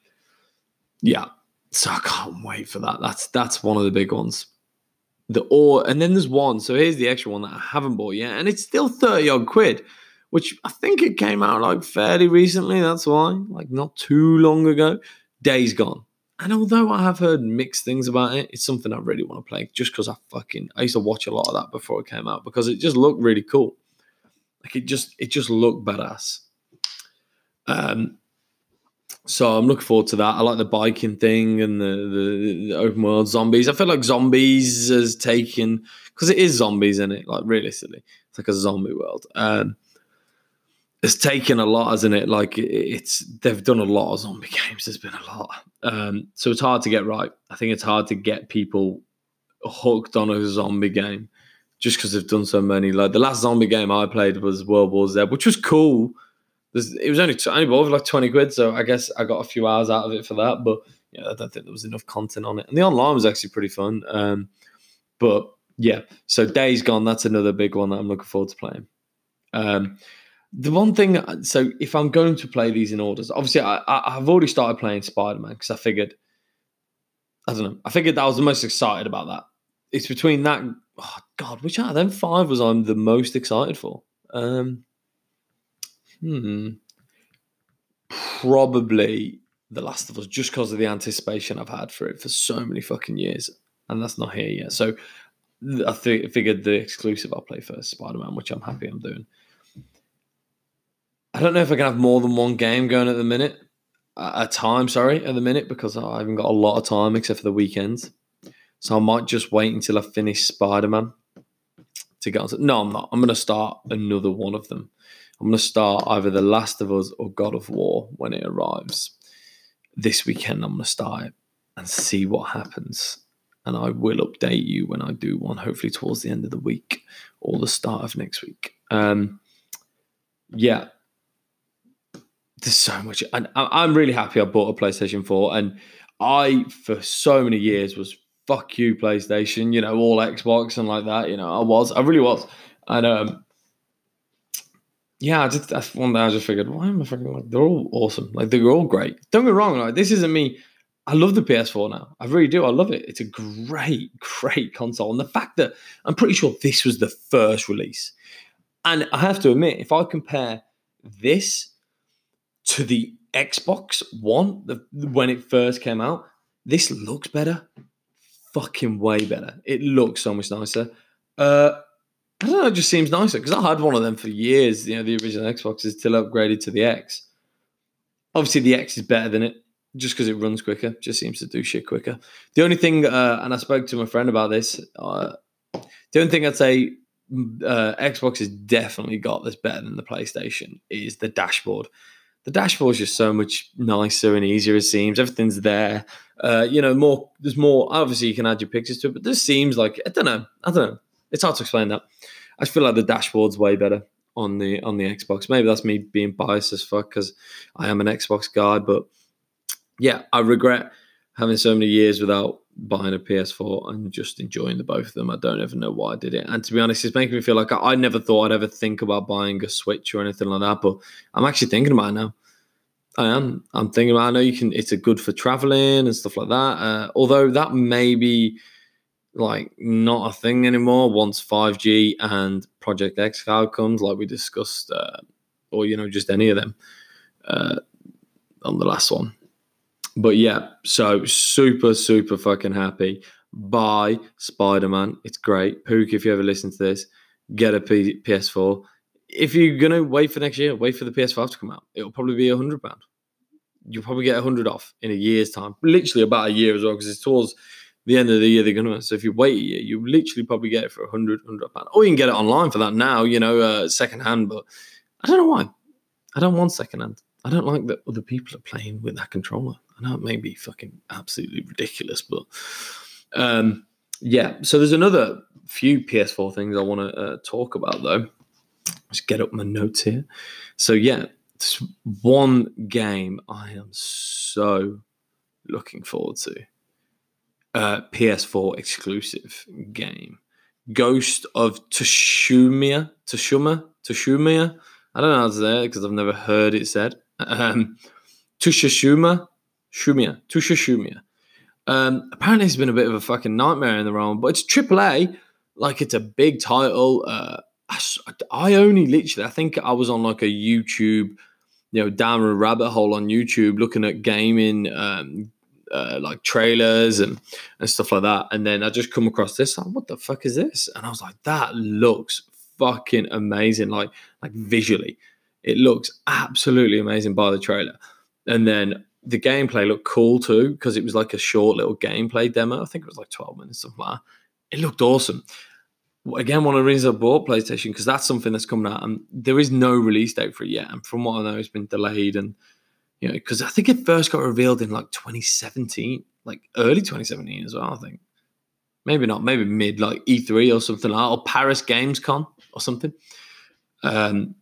yeah, 1.03 1.27
so 1.71 1.91
I 1.91 2.01
can't 2.05 2.45
wait 2.45 2.69
for 2.69 2.79
that. 2.81 2.99
That's 3.01 3.29
that's 3.29 3.63
one 3.63 3.77
of 3.77 3.85
the 3.85 3.91
big 3.91 4.13
ones. 4.13 4.47
The 5.29 5.47
or 5.51 5.89
and 5.89 6.01
then 6.01 6.15
there's 6.15 6.29
one. 6.29 6.61
So 6.61 6.75
here's 6.75 6.97
the 6.97 7.09
extra 7.09 7.33
one 7.33 7.43
that 7.43 7.53
I 7.53 7.59
haven't 7.59 7.97
bought 7.97 8.15
yet, 8.15 8.39
and 8.39 8.49
it's 8.49 8.63
still 8.63 8.89
thirty 8.89 9.29
odd 9.29 9.47
quid 9.47 9.85
which 10.31 10.57
I 10.65 10.71
think 10.71 11.03
it 11.03 11.17
came 11.17 11.43
out 11.43 11.61
like 11.61 11.85
fairly 11.85 12.29
recently. 12.29 12.81
That's 12.81 13.07
why, 13.07 13.41
like 13.49 13.71
not 13.71 13.97
too 13.97 14.39
long 14.39 14.67
ago. 14.67 14.99
Days 15.41 15.73
Gone. 15.73 16.05
And 16.41 16.53
although 16.53 16.91
I 16.91 17.03
have 17.03 17.19
heard 17.19 17.41
mixed 17.41 17.85
things 17.85 18.07
about 18.07 18.37
it, 18.37 18.51
it's 18.53 18.65
something 18.65 18.93
I 18.93 18.99
really 18.99 19.25
want 19.25 19.45
to 19.45 19.49
play 19.49 19.71
just 19.73 19.93
because 19.93 20.09
I 20.09 20.15
fucking 20.31 20.71
I 20.77 20.83
used 20.83 20.95
to 20.95 21.01
watch 21.01 21.27
a 21.27 21.35
lot 21.35 21.49
of 21.49 21.55
that 21.55 21.73
before 21.73 22.01
it 22.01 22.07
came 22.07 22.29
out 22.29 22.45
because 22.45 22.69
it 22.69 22.79
just 22.79 22.97
looked 22.97 23.21
really 23.21 23.43
cool. 23.43 23.77
Like 24.63 24.77
it 24.77 24.87
just 24.87 25.15
it 25.19 25.31
just 25.31 25.51
looked 25.51 25.85
badass. 25.85 26.41
Um 27.67 28.19
so 29.27 29.59
I'm 29.59 29.67
looking 29.67 29.85
forward 29.85 30.07
to 30.09 30.17
that. 30.17 30.37
I 30.37 30.41
like 30.41 30.59
the 30.59 30.65
biking 30.65 31.17
thing 31.17 31.61
and 31.61 31.81
the, 31.81 31.85
the, 31.85 32.69
the 32.69 32.75
open 32.79 33.03
world 33.03 33.29
zombies. 33.29 33.69
I 33.69 33.73
feel 33.75 33.87
like 33.87 34.05
zombies 34.05 34.89
has 34.89 35.17
taken 35.17 35.85
because 36.15 36.31
it 36.31 36.39
is 36.39 36.57
zombies 36.57 36.99
in 36.99 37.13
it, 37.13 37.27
like 37.27 37.43
realistically. 37.45 38.05
It's 38.31 38.39
like 38.39 38.49
a 38.49 38.53
zombie 38.53 38.95
world. 38.95 39.27
Um 39.35 39.77
it's 41.03 41.17
taken 41.17 41.61
a 41.61 41.67
lot, 41.67 41.91
hasn't 41.91 42.15
it? 42.15 42.29
Like 42.29 42.59
it's 42.59 43.21
they've 43.43 43.63
done 43.63 43.79
a 43.79 43.85
lot 43.85 44.13
of 44.13 44.21
zombie 44.21 44.49
games. 44.69 44.85
There's 44.85 44.99
been 44.99 45.15
a 45.15 45.39
lot, 45.39 45.51
um, 45.83 46.29
so 46.35 46.51
it's 46.51 46.61
hard 46.61 46.83
to 46.83 46.91
get 46.91 47.07
right. 47.07 47.31
I 47.51 47.57
think 47.57 47.73
it's 47.73 47.83
hard 47.83 48.07
to 48.09 48.15
get 48.15 48.49
people 48.49 49.01
hooked 49.65 50.17
on 50.17 50.31
a 50.31 50.45
zombie 50.47 50.89
game 50.89 51.29
just 51.79 51.97
because 51.97 52.13
they've 52.13 52.27
done 52.27 52.45
so 52.45 52.61
many. 52.61 52.93
Like 52.93 53.13
the 53.13 53.19
last 53.19 53.43
zombie 53.43 53.67
game 53.67 53.91
I 53.91 54.07
played 54.07 54.39
was 54.39 54.65
World 54.65 54.91
War 54.91 55.09
Z, 55.09 55.25
which 55.25 55.47
was 55.47 55.57
cool. 55.57 56.13
It 56.75 57.11
was 57.11 57.19
only 57.19 57.37
only 57.47 57.67
bought 57.67 57.91
like 57.91 58.05
twenty 58.05 58.31
quid, 58.31 58.53
so 58.53 58.75
I 58.75 58.83
guess 58.83 59.11
I 59.13 59.25
got 59.25 59.45
a 59.45 59.49
few 59.49 59.67
hours 59.67 59.91
out 59.91 60.05
of 60.05 60.13
it 60.13 60.27
for 60.27 60.35
that. 60.35 60.63
But 60.65 60.81
yeah, 61.13 61.29
I 61.29 61.35
don't 61.35 61.53
think 61.53 61.65
there 61.65 61.73
was 61.73 61.85
enough 61.85 62.07
content 62.07 62.45
on 62.45 62.59
it, 62.59 62.67
and 62.69 62.77
the 62.77 62.83
online 62.83 63.15
was 63.15 63.25
actually 63.27 63.51
pretty 63.51 63.69
fun. 63.69 64.03
Um, 64.09 64.49
but 65.19 65.49
yeah, 65.79 66.01
so 66.27 66.45
Days 66.45 66.83
Gone, 66.83 67.05
that's 67.05 67.25
another 67.25 67.53
big 67.53 67.75
one 67.75 67.91
that 67.91 67.99
I'm 67.99 68.09
looking 68.09 68.25
forward 68.25 68.51
to 68.51 68.57
playing. 68.57 68.87
Um, 69.53 69.99
the 70.53 70.71
one 70.71 70.95
thing, 70.95 71.23
so 71.43 71.71
if 71.81 71.95
I'm 71.95 72.11
going 72.11 72.37
to 72.37 72.49
play 72.49 72.71
these 72.71 72.93
in 72.93 73.01
orders, 73.01 73.31
obviously 73.31 73.61
I, 73.61 73.83
I, 73.87 74.15
have 74.15 74.29
already 74.29 74.47
started 74.47 74.79
playing 74.79 75.03
Spider 75.03 75.39
Man 75.39 75.53
because 75.53 75.71
I 75.71 75.77
figured, 75.77 76.15
I 77.47 77.53
don't 77.53 77.65
know, 77.65 77.77
I 77.85 77.91
figured 77.91 78.15
that 78.15 78.23
I 78.23 78.27
was 78.27 78.37
the 78.37 78.43
most 78.43 78.65
excited 78.65 79.07
about 79.07 79.27
that. 79.27 79.45
It's 79.93 80.07
between 80.07 80.45
that, 80.45 80.63
oh 80.97 81.17
God, 81.37 81.61
which 81.63 81.79
out 81.79 81.91
of 81.91 81.95
them 81.95 82.11
five 82.11 82.49
was 82.49 82.61
I'm 82.61 82.85
the 82.85 82.95
most 82.95 83.37
excited 83.37 83.77
for? 83.77 84.03
Um, 84.33 84.85
hmm, 86.21 86.71
probably 88.09 89.41
The 89.71 89.83
Last 89.83 90.09
of 90.09 90.19
Us, 90.19 90.27
just 90.27 90.51
because 90.51 90.73
of 90.73 90.79
the 90.79 90.87
anticipation 90.87 91.59
I've 91.59 91.69
had 91.69 91.93
for 91.93 92.09
it 92.09 92.21
for 92.21 92.31
so 92.31 92.61
many 92.61 92.81
fucking 92.81 93.19
years, 93.19 93.51
and 93.89 94.03
that's 94.03 94.19
not 94.19 94.35
here 94.35 94.49
yet. 94.49 94.73
So 94.73 94.97
I 95.87 95.93
th- 95.93 96.33
figured 96.33 96.65
the 96.65 96.73
exclusive 96.73 97.35
I'll 97.35 97.43
play 97.43 97.61
first, 97.61 97.91
Spider 97.91 98.19
Man, 98.19 98.35
which 98.35 98.51
I'm 98.51 98.63
happy 98.63 98.87
I'm 98.87 99.01
doing. 99.01 99.27
I 101.39 101.41
don't 101.41 101.55
know 101.55 101.61
if 101.61 101.71
I 101.71 101.77
can 101.77 101.85
have 101.85 101.97
more 101.97 102.21
than 102.21 102.35
one 102.35 102.57
game 102.57 102.89
going 102.89 103.07
at 103.07 103.17
the 103.17 103.23
minute, 103.23 103.61
a 104.17 104.49
time, 104.49 104.89
sorry, 104.89 105.25
at 105.25 105.37
the 105.37 105.41
minute, 105.41 105.69
because 105.69 105.97
I 105.97 106.19
haven't 106.19 106.35
got 106.35 106.47
a 106.47 106.51
lot 106.51 106.79
of 106.79 106.83
time 106.83 107.15
except 107.15 107.39
for 107.39 107.45
the 107.45 107.53
weekends. 107.53 108.11
So 108.81 108.97
I 108.97 108.99
might 108.99 109.27
just 109.27 109.53
wait 109.53 109.73
until 109.73 109.99
I 109.99 110.01
finish 110.01 110.49
Spider 110.49 110.89
Man 110.89 111.13
to 112.23 112.31
get 112.33 112.43
on. 112.43 112.49
No, 112.59 112.81
I'm 112.81 112.91
not. 112.91 113.09
I'm 113.13 113.21
going 113.21 113.29
to 113.29 113.37
start 113.37 113.79
another 113.89 114.33
one 114.33 114.57
of 114.57 114.67
them. 114.67 114.91
I'm 115.41 115.47
going 115.47 115.53
to 115.57 115.63
start 115.63 116.03
either 116.09 116.29
The 116.29 116.43
Last 116.43 116.81
of 116.81 116.91
Us 116.91 117.13
or 117.21 117.31
God 117.31 117.55
of 117.55 117.71
War 117.71 118.09
when 118.17 118.33
it 118.33 118.45
arrives. 118.45 119.13
This 119.95 120.27
weekend, 120.27 120.65
I'm 120.65 120.73
going 120.73 120.83
to 120.83 120.91
start 120.91 121.27
it 121.27 121.35
and 121.77 121.89
see 121.89 122.27
what 122.27 122.51
happens. 122.51 123.19
And 123.65 123.77
I 123.77 123.91
will 123.91 124.27
update 124.27 124.67
you 124.67 124.89
when 124.89 125.03
I 125.03 125.13
do 125.13 125.39
one, 125.39 125.59
hopefully 125.59 125.93
towards 125.93 126.23
the 126.23 126.31
end 126.31 126.45
of 126.45 126.51
the 126.51 126.59
week 126.59 127.03
or 127.41 127.61
the 127.61 127.69
start 127.69 128.03
of 128.03 128.17
next 128.17 128.43
week. 128.43 128.75
Um, 128.91 129.39
yeah, 130.51 130.89
there's 132.63 132.77
so 132.77 133.03
much, 133.03 133.23
and 133.33 133.49
I'm 133.55 133.95
really 133.95 134.13
happy 134.13 134.41
I 134.41 134.45
bought 134.45 134.77
a 134.77 134.81
PlayStation 134.81 135.25
4. 135.25 135.57
And 135.57 135.79
I, 136.21 136.65
for 136.65 137.01
so 137.03 137.45
many 137.45 137.59
years, 137.59 137.97
was 137.97 138.17
fuck 138.47 138.79
you, 138.79 138.97
PlayStation, 138.97 139.73
you 139.73 139.81
know, 139.81 139.97
all 139.97 140.17
Xbox 140.19 140.79
and 140.79 140.89
like 140.89 141.05
that. 141.05 141.29
You 141.29 141.37
know, 141.37 141.53
I 141.53 141.65
was, 141.65 141.93
I 141.93 142.01
really 142.01 142.21
was. 142.21 142.47
And 142.89 143.07
um, 143.07 143.45
yeah, 145.21 145.45
I 145.45 145.49
just 145.49 145.69
that's 145.69 145.95
one 145.95 146.13
day 146.13 146.21
I 146.21 146.31
just 146.31 146.47
figured, 146.47 146.69
why 146.69 146.87
am 146.87 147.03
I 147.03 147.05
fucking 147.05 147.33
like 147.33 147.51
they're 147.51 147.61
all 147.61 147.89
awesome, 147.93 148.31
like 148.33 148.51
they're 148.51 148.71
all 148.71 148.87
great. 148.87 149.19
Don't 149.31 149.45
get 149.45 149.51
me 149.51 149.53
wrong, 149.53 149.79
like 149.79 149.95
this 149.95 150.11
isn't 150.11 150.33
me. 150.33 150.59
I 151.07 151.15
love 151.15 151.35
the 151.35 151.43
PS4 151.43 151.91
now. 151.91 152.17
I 152.21 152.27
really 152.27 152.49
do. 152.49 152.65
I 152.65 152.71
love 152.71 152.91
it. 152.91 153.05
It's 153.09 153.21
a 153.21 153.25
great, 153.25 154.19
great 154.41 154.75
console. 154.75 155.11
And 155.11 155.21
the 155.21 155.25
fact 155.25 155.57
that 155.57 155.75
I'm 156.05 156.15
pretty 156.15 156.35
sure 156.35 156.55
this 156.63 156.85
was 156.85 156.99
the 156.99 157.09
first 157.09 157.69
release. 157.69 158.13
And 158.85 159.09
I 159.13 159.19
have 159.19 159.41
to 159.41 159.51
admit, 159.51 159.81
if 159.81 159.91
I 159.91 160.05
compare 160.05 160.63
this 161.21 161.71
to 162.69 162.85
the 162.85 163.15
Xbox 163.35 164.03
One 164.21 164.63
the, 164.67 164.87
when 164.93 165.31
it 165.31 165.45
first 165.45 165.81
came 165.81 166.01
out, 166.01 166.27
this 166.65 166.91
looks 166.91 167.29
better. 167.29 167.69
Fucking 168.53 168.99
way 168.99 169.25
better. 169.25 169.61
It 169.65 169.83
looks 169.83 170.23
so 170.23 170.35
much 170.35 170.51
nicer. 170.51 170.91
Uh, 171.37 171.81
I 172.43 172.47
don't 172.47 172.53
know, 172.53 172.67
it 172.67 172.75
just 172.75 172.89
seems 172.89 173.11
nicer 173.11 173.39
because 173.39 173.53
I 173.53 173.69
had 173.69 173.81
one 173.81 173.95
of 173.95 174.03
them 174.03 174.17
for 174.17 174.29
years, 174.29 174.89
you 174.89 174.97
know, 174.97 175.03
the 175.03 175.17
original 175.17 175.53
Xbox 175.53 175.85
is 175.85 175.99
still 175.99 176.13
upgraded 176.13 176.61
to 176.61 176.71
the 176.71 176.85
X. 176.85 177.27
Obviously, 178.35 178.61
the 178.61 178.75
X 178.75 178.97
is 178.97 179.07
better 179.07 179.29
than 179.29 179.43
it 179.43 179.57
just 179.97 180.15
because 180.15 180.29
it 180.29 180.35
runs 180.35 180.63
quicker, 180.63 180.95
just 181.01 181.19
seems 181.19 181.41
to 181.41 181.47
do 181.47 181.63
shit 181.63 181.87
quicker. 181.87 182.19
The 182.55 182.63
only 182.63 182.77
thing, 182.77 183.07
uh, 183.07 183.41
and 183.43 183.53
I 183.53 183.57
spoke 183.57 183.87
to 183.89 183.97
my 183.97 184.07
friend 184.07 184.29
about 184.29 184.51
this, 184.51 184.81
uh, 184.99 185.33
the 185.73 186.21
only 186.21 186.31
thing 186.31 186.47
I'd 186.47 186.57
say 186.57 186.93
uh, 187.33 187.95
Xbox 187.99 188.39
has 188.39 188.49
definitely 188.49 189.19
got 189.19 189.45
this 189.45 189.57
better 189.57 189.83
than 189.83 189.97
the 189.97 190.03
PlayStation 190.03 190.81
is 190.91 191.17
the 191.17 191.29
dashboard 191.29 191.89
the 192.49 192.53
dashboard 192.53 192.95
is 192.95 192.99
just 192.99 193.15
so 193.15 193.31
much 193.31 193.71
nicer 193.77 194.35
and 194.35 194.43
easier. 194.43 194.75
It 194.75 194.81
seems 194.81 195.19
everything's 195.19 195.61
there. 195.61 196.07
Uh, 196.43 196.67
you 196.71 196.81
know, 196.81 196.95
more. 196.95 197.31
There's 197.41 197.59
more. 197.59 197.89
Obviously, 197.91 198.29
you 198.29 198.35
can 198.35 198.47
add 198.47 198.63
your 198.63 198.71
pictures 198.71 198.97
to 199.01 199.09
it, 199.09 199.13
but 199.13 199.23
this 199.23 199.43
seems 199.43 199.77
like 199.77 200.01
I 200.07 200.09
don't 200.09 200.25
know. 200.25 200.47
I 200.65 200.71
don't 200.71 200.93
know. 200.93 200.99
It's 201.31 201.43
hard 201.43 201.57
to 201.57 201.63
explain 201.63 201.89
that. 201.89 202.05
I 202.59 202.65
feel 202.65 202.83
like 202.83 202.95
the 202.95 203.03
dashboard's 203.03 203.59
way 203.59 203.77
better 203.77 204.07
on 204.35 204.57
the 204.57 204.81
on 204.81 204.97
the 204.97 205.05
Xbox. 205.05 205.51
Maybe 205.51 205.69
that's 205.69 205.85
me 205.85 205.99
being 205.99 206.33
biased 206.33 206.73
as 206.73 206.83
fuck 206.83 207.11
because 207.11 207.35
I 207.77 207.89
am 207.89 208.01
an 208.01 208.07
Xbox 208.07 208.51
guy. 208.51 208.79
But 208.79 209.05
yeah, 210.01 210.23
I 210.33 210.41
regret 210.41 210.91
having 211.37 211.59
so 211.59 211.75
many 211.75 211.89
years 211.89 212.19
without 212.19 212.61
buying 212.79 213.15
a 213.15 213.19
PS4 213.19 213.91
and 213.91 214.13
just 214.13 214.41
enjoying 214.41 214.79
the 214.79 214.85
both 214.85 215.09
of 215.09 215.15
them. 215.15 215.31
I 215.31 215.37
don't 215.37 215.61
even 215.61 215.81
know 215.81 215.91
why 215.91 216.13
I 216.13 216.17
did 216.17 216.35
it. 216.35 216.47
And 216.49 216.63
to 216.65 216.73
be 216.73 216.81
honest, 216.81 217.05
it's 217.05 217.15
making 217.15 217.35
me 217.35 217.43
feel 217.43 217.57
like 217.57 217.73
I, 217.73 217.77
I, 217.79 217.95
never 217.97 218.21
thought 218.21 218.47
I'd 218.47 218.55
ever 218.55 218.69
think 218.69 219.03
about 219.03 219.27
buying 219.27 219.63
a 219.65 219.69
Switch 219.69 220.15
or 220.15 220.21
anything 220.21 220.49
like 220.49 220.61
that. 220.61 220.81
But 220.81 220.99
I'm 221.35 221.45
actually 221.45 221.69
thinking 221.69 221.93
about 221.93 222.11
it 222.11 222.13
now. 222.13 222.35
I 223.17 223.27
am. 223.27 223.65
I'm 223.75 223.91
thinking 223.91 224.13
about. 224.13 224.29
I 224.29 224.31
know 224.31 224.41
you 224.41 224.57
can. 224.57 224.73
It's 224.73 224.93
a 224.93 224.97
good 224.97 225.21
for 225.21 225.33
traveling 225.33 226.07
and 226.07 226.15
stuff 226.15 226.37
like 226.37 226.49
that. 226.51 226.55
Uh, 226.55 227.11
although 227.17 227.51
that 227.51 227.75
may 227.75 228.15
be 228.15 228.59
like 229.35 229.73
not 229.79 230.31
a 230.31 230.33
thing 230.33 230.67
anymore 230.67 231.13
once 231.13 231.45
5G 231.45 232.15
and 232.21 232.67
Project 232.79 233.19
X 233.19 233.43
Cloud 233.43 233.73
comes, 233.73 234.01
like 234.01 234.19
we 234.19 234.27
discussed, 234.27 234.93
uh, 234.93 235.17
or 235.73 235.85
you 235.85 235.97
know, 235.97 236.09
just 236.09 236.31
any 236.31 236.49
of 236.49 236.57
them 236.57 236.77
uh, 237.47 237.77
on 238.63 238.79
the 238.79 238.85
last 238.85 239.11
one. 239.11 239.35
But 240.19 240.37
yeah, 240.37 240.71
so 240.85 241.25
super, 241.25 241.95
super 241.95 242.37
fucking 242.37 242.73
happy. 242.73 243.23
Buy 243.53 244.19
Spider 244.37 244.89
Man. 244.89 245.17
It's 245.23 245.39
great. 245.39 245.85
Pook, 245.85 246.13
if 246.13 246.25
you 246.25 246.33
ever 246.33 246.43
listen 246.43 246.73
to 246.73 246.77
this, 246.77 247.07
get 247.55 247.73
a 247.73 247.81
P- 247.81 248.21
PS4. 248.23 248.83
If 249.29 249.55
you're 249.55 249.79
gonna 249.79 250.03
wait 250.03 250.33
for 250.33 250.41
next 250.41 250.59
year, 250.59 250.75
wait 250.75 250.97
for 250.97 251.05
the 251.05 251.13
PS5 251.13 251.53
to 251.53 251.59
come 251.59 251.71
out. 251.71 251.85
It'll 251.95 252.11
probably 252.11 252.35
be 252.35 252.49
a 252.49 252.57
hundred 252.57 252.83
pound. 252.83 253.01
You'll 253.89 254.03
probably 254.03 254.25
get 254.25 254.37
a 254.37 254.43
hundred 254.43 254.67
off 254.67 254.93
in 255.03 255.13
a 255.13 255.15
year's 255.15 255.51
time. 255.51 255.77
Literally 255.85 256.25
about 256.25 256.49
a 256.49 256.53
year 256.53 256.75
as 256.75 256.83
well, 256.83 256.95
because 256.95 257.09
it's 257.09 257.23
towards 257.23 257.55
the 258.07 258.19
end 258.19 258.29
of 258.29 258.41
the 258.41 258.49
year 258.49 258.65
they're 258.65 258.73
gonna. 258.73 259.01
So 259.01 259.15
if 259.15 259.23
you 259.23 259.33
wait 259.33 259.55
a 259.55 259.61
year, 259.61 259.81
you 259.81 260.05
literally 260.05 260.45
probably 260.45 260.69
get 260.69 260.83
it 260.83 260.91
for 260.91 261.05
a 261.05 261.11
hundred, 261.11 261.39
hundred 261.47 261.73
pound. 261.73 261.87
Or 261.95 262.03
you 262.03 262.11
can 262.11 262.17
get 262.17 262.29
it 262.29 262.35
online 262.35 262.73
for 262.73 262.79
that 262.79 262.93
now. 262.93 263.23
You 263.23 263.39
know, 263.39 263.61
uh, 263.61 263.89
second 263.89 264.21
hand. 264.23 264.49
But 264.49 264.65
I 265.23 265.29
don't 265.29 265.37
know 265.37 265.47
why. 265.47 265.69
I 266.35 266.41
don't 266.41 266.57
want 266.57 266.73
second 266.73 267.03
hand. 267.03 267.23
I 267.45 267.51
don't 267.51 267.67
like 267.67 267.87
that 267.87 268.01
other 268.09 268.21
people 268.21 268.57
are 268.57 268.63
playing 268.63 269.01
with 269.01 269.15
that 269.17 269.31
controller. 269.31 269.77
I 269.99 270.09
know 270.09 270.15
it 270.15 270.23
may 270.23 270.37
be 270.37 270.55
fucking 270.55 270.93
absolutely 271.11 271.63
ridiculous, 271.63 272.23
but 272.23 272.45
um, 273.35 273.87
yeah. 274.21 274.57
So 274.63 274.79
there's 274.79 274.93
another 274.93 275.41
few 275.67 276.01
PS4 276.01 276.55
things 276.55 276.77
I 276.77 276.83
want 276.83 277.01
to 277.01 277.17
uh, 277.17 277.37
talk 277.45 277.75
about 277.75 278.03
though. 278.03 278.29
Let's 279.09 279.21
get 279.21 279.41
up 279.41 279.53
my 279.53 279.65
notes 279.65 280.03
here. 280.03 280.25
So 280.77 280.93
yeah, 280.93 281.27
this 281.59 281.83
one 282.23 282.73
game 282.89 283.41
I 283.49 283.73
am 283.73 283.89
so 283.91 285.01
looking 285.69 286.03
forward 286.03 286.37
to. 286.37 286.55
Uh, 287.75 288.01
PS4 288.13 288.79
exclusive 288.79 289.67
game. 289.93 290.39
Ghost 290.93 291.47
of 291.55 291.87
Tsushima, 291.91 293.11
Tsushima, 293.27 293.85
Tsushima. 294.05 294.79
I 295.15 295.21
don't 295.21 295.31
know 295.31 295.37
how 295.37 295.47
to 295.49 295.53
say 295.53 295.85
it 295.85 295.89
because 295.89 296.05
I've 296.05 296.13
never 296.13 296.33
heard 296.33 296.75
it 296.75 296.89
said. 296.89 297.17
Um, 297.39 297.99
Tsushima, 298.61 299.47
Shumia, 299.99 300.41
Tusha 300.49 300.77
Shumia. 300.77 301.21
Um, 301.87 302.29
apparently, 302.33 302.67
it's 302.67 302.77
been 302.77 302.89
a 302.89 302.95
bit 302.95 303.09
of 303.09 303.15
a 303.15 303.21
fucking 303.21 303.57
nightmare 303.57 303.99
in 303.99 304.05
the 304.05 304.13
realm, 304.13 304.41
but 304.41 304.49
it's 304.49 304.63
AAA. 304.63 305.37
Like, 305.77 306.03
it's 306.03 306.15
a 306.15 306.21
big 306.21 306.61
title. 306.61 307.25
Uh, 307.27 307.59
I, 307.89 307.99
I 308.51 308.75
only 308.75 309.07
literally, 309.07 309.47
I 309.47 309.51
think 309.51 309.79
I 309.79 309.93
was 309.93 310.11
on 310.11 310.23
like 310.23 310.43
a 310.43 310.47
YouTube, 310.47 311.37
you 311.91 312.03
know, 312.03 312.11
down 312.11 312.43
a 312.43 312.55
rabbit 312.55 312.91
hole 312.91 313.15
on 313.15 313.29
YouTube 313.29 313.79
looking 313.79 314.05
at 314.05 314.23
gaming, 314.23 314.93
um, 314.93 315.51
uh, 315.91 316.19
like 316.21 316.43
trailers 316.43 317.19
and, 317.19 317.41
and 317.81 317.89
stuff 317.89 318.13
like 318.13 318.23
that. 318.23 318.47
And 318.53 318.67
then 318.67 318.83
I 318.83 318.91
just 318.91 319.13
come 319.13 319.27
across 319.27 319.57
this. 319.57 319.79
Like, 319.79 319.87
what 319.89 320.07
the 320.07 320.19
fuck 320.19 320.45
is 320.45 320.57
this? 320.57 320.89
And 320.95 321.07
I 321.07 321.09
was 321.09 321.23
like, 321.23 321.37
that 321.45 321.75
looks 321.75 322.43
fucking 322.79 323.29
amazing. 323.31 323.89
Like, 323.89 324.11
like 324.43 324.53
visually, 324.53 325.17
it 325.63 325.79
looks 325.79 326.11
absolutely 326.27 326.99
amazing 326.99 327.35
by 327.35 327.51
the 327.51 327.59
trailer. 327.59 327.97
And 328.47 328.69
then 328.69 329.07
the 329.29 329.39
gameplay 329.39 329.87
looked 329.87 330.07
cool 330.07 330.41
too 330.41 330.71
because 330.71 330.97
it 330.97 331.05
was 331.05 331.15
like 331.15 331.35
a 331.35 331.39
short 331.39 331.77
little 331.77 331.95
gameplay 331.95 332.51
demo. 332.51 332.81
I 332.83 332.87
think 332.87 333.05
it 333.05 333.09
was 333.09 333.19
like 333.19 333.29
12 333.29 333.59
minutes, 333.59 333.85
like 333.85 333.95
that. 333.99 334.21
It 334.71 334.81
looked 334.81 335.03
awesome. 335.03 335.45
Again, 336.37 336.65
one 336.65 336.75
of 336.75 336.81
the 336.81 336.85
reasons 336.85 337.15
I 337.15 337.19
bought 337.19 337.47
PlayStation 337.47 337.91
because 337.91 338.07
that's 338.07 338.27
something 338.27 338.53
that's 338.53 338.67
coming 338.67 338.91
out, 338.91 339.03
and 339.03 339.21
there 339.31 339.61
is 339.61 339.71
no 339.71 339.93
release 339.93 340.33
date 340.33 340.55
for 340.55 340.65
it 340.65 340.71
yet. 340.71 340.91
And 340.91 341.05
from 341.05 341.25
what 341.25 341.41
I 341.41 341.43
know, 341.43 341.59
it's 341.59 341.69
been 341.69 341.87
delayed, 341.87 342.37
and 342.37 342.55
you 343.21 343.29
know, 343.29 343.35
because 343.35 343.61
I 343.61 343.69
think 343.69 343.91
it 343.91 344.07
first 344.07 344.33
got 344.33 344.41
revealed 344.41 344.81
in 344.81 344.91
like 344.91 345.11
2017, 345.13 346.25
like 346.45 346.63
early 346.77 347.03
2017 347.03 347.67
as 347.67 347.75
well. 347.75 347.93
I 347.93 347.97
think 347.97 348.21
maybe 349.05 349.27
not, 349.27 349.45
maybe 349.45 349.65
mid 349.65 350.01
like 350.01 350.25
E3 350.25 350.75
or 350.75 350.81
something 350.81 351.11
like 351.11 351.21
that, 351.21 351.31
or 351.31 351.45
Paris 351.45 351.83
Games 351.83 352.19
Con 352.19 352.47
or 352.73 352.81
something. 352.81 353.13
Um, 354.03 354.55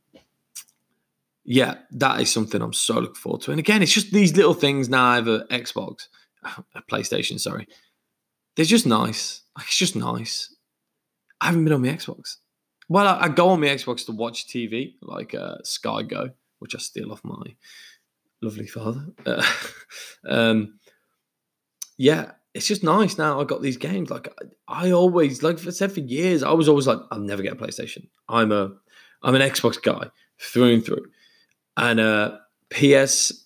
yeah, 1.47 1.77
that 1.93 2.21
is 2.21 2.31
something 2.31 2.61
I'm 2.61 2.73
so 2.73 2.95
looking 2.95 3.15
forward 3.15 3.43
to. 3.43 3.53
And 3.53 3.61
again, 3.61 3.81
it's 3.81 3.93
just 3.93 4.13
these 4.13 4.37
little 4.37 4.53
things 4.53 4.89
now. 4.89 5.05
I 5.05 5.15
have 5.15 5.29
a 5.29 5.47
Xbox, 5.49 6.09
a 6.45 6.83
PlayStation, 6.91 7.39
sorry. 7.39 7.69
They're 8.57 8.65
just 8.65 8.85
nice. 8.85 9.43
It's 9.61 9.79
just 9.79 9.95
nice. 9.95 10.55
I 11.41 11.47
haven't 11.47 11.65
been 11.65 11.73
on 11.73 11.83
my 11.83 11.89
Xbox. 11.89 12.37
Well, 12.89 13.07
I, 13.07 13.25
I 13.25 13.29
go 13.29 13.51
on 13.51 13.61
my 13.61 13.69
Xbox 13.69 14.05
to 14.07 14.13
watch 14.13 14.49
TV, 14.49 14.95
like 15.03 15.35
uh, 15.35 15.59
Sky 15.63 16.03
Go, 16.03 16.31
which 16.59 16.75
I 16.75 16.79
steal 16.79 17.13
off 17.13 17.21
my 17.23 17.55
lovely 18.43 18.67
father. 18.67 19.07
Uh, 19.27 19.43
um, 20.29 20.81
yeah, 21.97 22.33
it's 22.55 22.67
just 22.67 22.83
nice 22.83 23.19
now. 23.19 23.41
I 23.41 23.45
got 23.45 23.63
these 23.63 23.77
games. 23.77 24.11
Like 24.11 24.29
I, 24.69 24.89
I 24.89 24.91
always, 24.91 25.45
like 25.45 25.65
I 25.65 25.71
said 25.71 25.93
for 25.93 26.01
years, 26.01 26.43
I 26.43 26.53
was 26.53 26.69
always 26.69 26.89
like, 26.89 26.99
I'll 27.13 27.21
never 27.21 27.43
get 27.43 27.53
a 27.53 27.57
PlayStation. 27.57 28.09
I'm 28.29 28.51
a, 28.51 28.73
I'm 29.23 29.37
an 29.37 29.43
Xbox 29.43 29.81
guy 29.81 30.11
through 30.41 30.75
and 30.75 30.85
through. 30.85 31.07
And 31.77 32.01
uh, 32.01 32.39
PS, 32.71 33.45